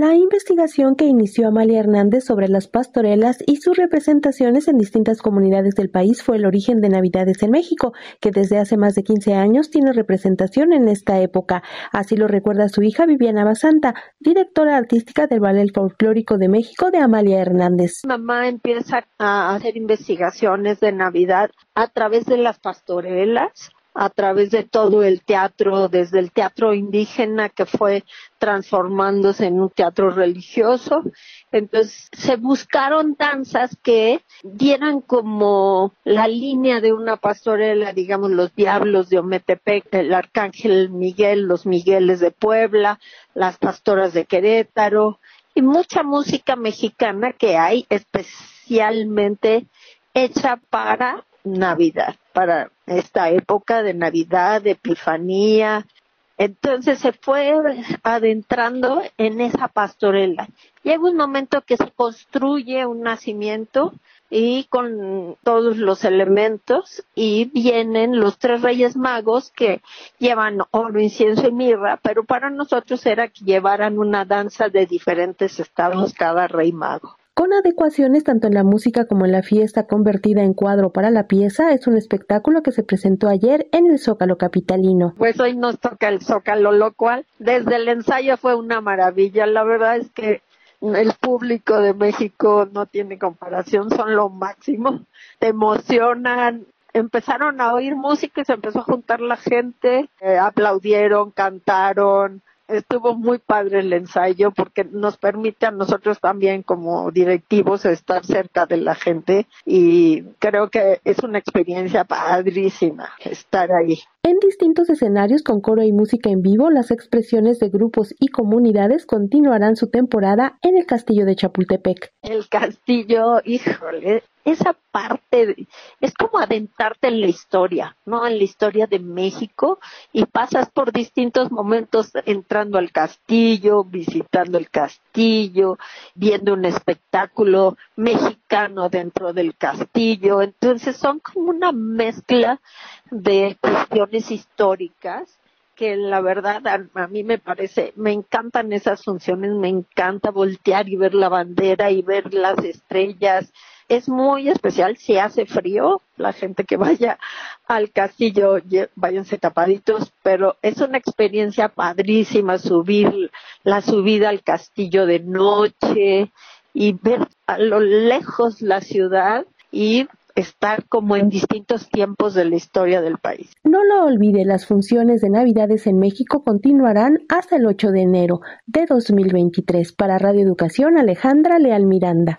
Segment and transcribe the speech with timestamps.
[0.00, 5.74] La investigación que inició Amalia Hernández sobre las pastorelas y sus representaciones en distintas comunidades
[5.74, 9.34] del país fue el origen de Navidades en México, que desde hace más de 15
[9.34, 11.62] años tiene representación en esta época.
[11.92, 16.96] Así lo recuerda su hija Viviana Basanta, directora artística del Ballet Folclórico de México de
[16.96, 18.00] Amalia Hernández.
[18.06, 24.64] Mamá empieza a hacer investigaciones de Navidad a través de las pastorelas a través de
[24.64, 28.04] todo el teatro, desde el teatro indígena que fue
[28.38, 31.02] transformándose en un teatro religioso.
[31.52, 39.08] Entonces se buscaron danzas que dieran como la línea de una pastorela, digamos los diablos
[39.08, 43.00] de Ometepec, el arcángel Miguel, los Migueles de Puebla,
[43.34, 45.18] las pastoras de Querétaro
[45.54, 49.66] y mucha música mexicana que hay especialmente
[50.14, 55.86] hecha para Navidad, para esta época de Navidad, de Epifanía.
[56.38, 57.52] Entonces se fue
[58.02, 60.48] adentrando en esa pastorela.
[60.82, 63.92] Llega un momento que se construye un nacimiento
[64.30, 69.82] y con todos los elementos y vienen los tres reyes magos que
[70.18, 75.60] llevan oro, incienso y mirra, pero para nosotros era que llevaran una danza de diferentes
[75.60, 80.42] estados cada rey mago con adecuaciones tanto en la música como en la fiesta convertida
[80.42, 84.36] en cuadro para la pieza, es un espectáculo que se presentó ayer en el Zócalo
[84.36, 85.14] Capitalino.
[85.16, 89.46] Pues hoy nos toca el Zócalo, lo cual desde el ensayo fue una maravilla.
[89.46, 90.42] La verdad es que
[90.82, 95.00] el público de México no tiene comparación, son lo máximo.
[95.38, 101.30] Te emocionan, empezaron a oír música y se empezó a juntar la gente, eh, aplaudieron,
[101.30, 108.24] cantaron, estuvo muy padre el ensayo porque nos permite a nosotros también como directivos estar
[108.24, 114.00] cerca de la gente y creo que es una experiencia padrísima estar ahí.
[114.22, 119.06] En distintos escenarios con coro y música en vivo, las expresiones de grupos y comunidades
[119.06, 122.12] continuarán su temporada en el castillo de Chapultepec.
[122.20, 125.66] El castillo, híjole, esa parte
[126.00, 128.26] es como adentrarte en la historia, ¿no?
[128.26, 129.78] En la historia de México
[130.12, 135.78] y pasas por distintos momentos entrando al castillo, visitando el castillo,
[136.14, 138.39] viendo un espectáculo mexicano
[138.90, 140.42] dentro del castillo.
[140.42, 142.60] Entonces son como una mezcla
[143.10, 145.38] de cuestiones históricas
[145.76, 150.96] que la verdad a, mí me parece, me encantan esas funciones, me encanta voltear y
[150.96, 153.50] ver la bandera y ver las estrellas.
[153.88, 157.18] Es muy especial si hace frío, la gente que vaya
[157.66, 158.58] al castillo,
[158.94, 163.30] váyanse tapaditos, pero es una experiencia padrísima subir
[163.62, 166.30] la subida al castillo de noche
[166.72, 172.56] y ver a lo lejos la ciudad y estar como en distintos tiempos de la
[172.56, 173.52] historia del país.
[173.64, 178.40] No lo olvide, las funciones de Navidades en México continuarán hasta el 8 de enero
[178.66, 179.92] de 2023.
[179.92, 182.38] Para Radio Educación, Alejandra Leal Miranda.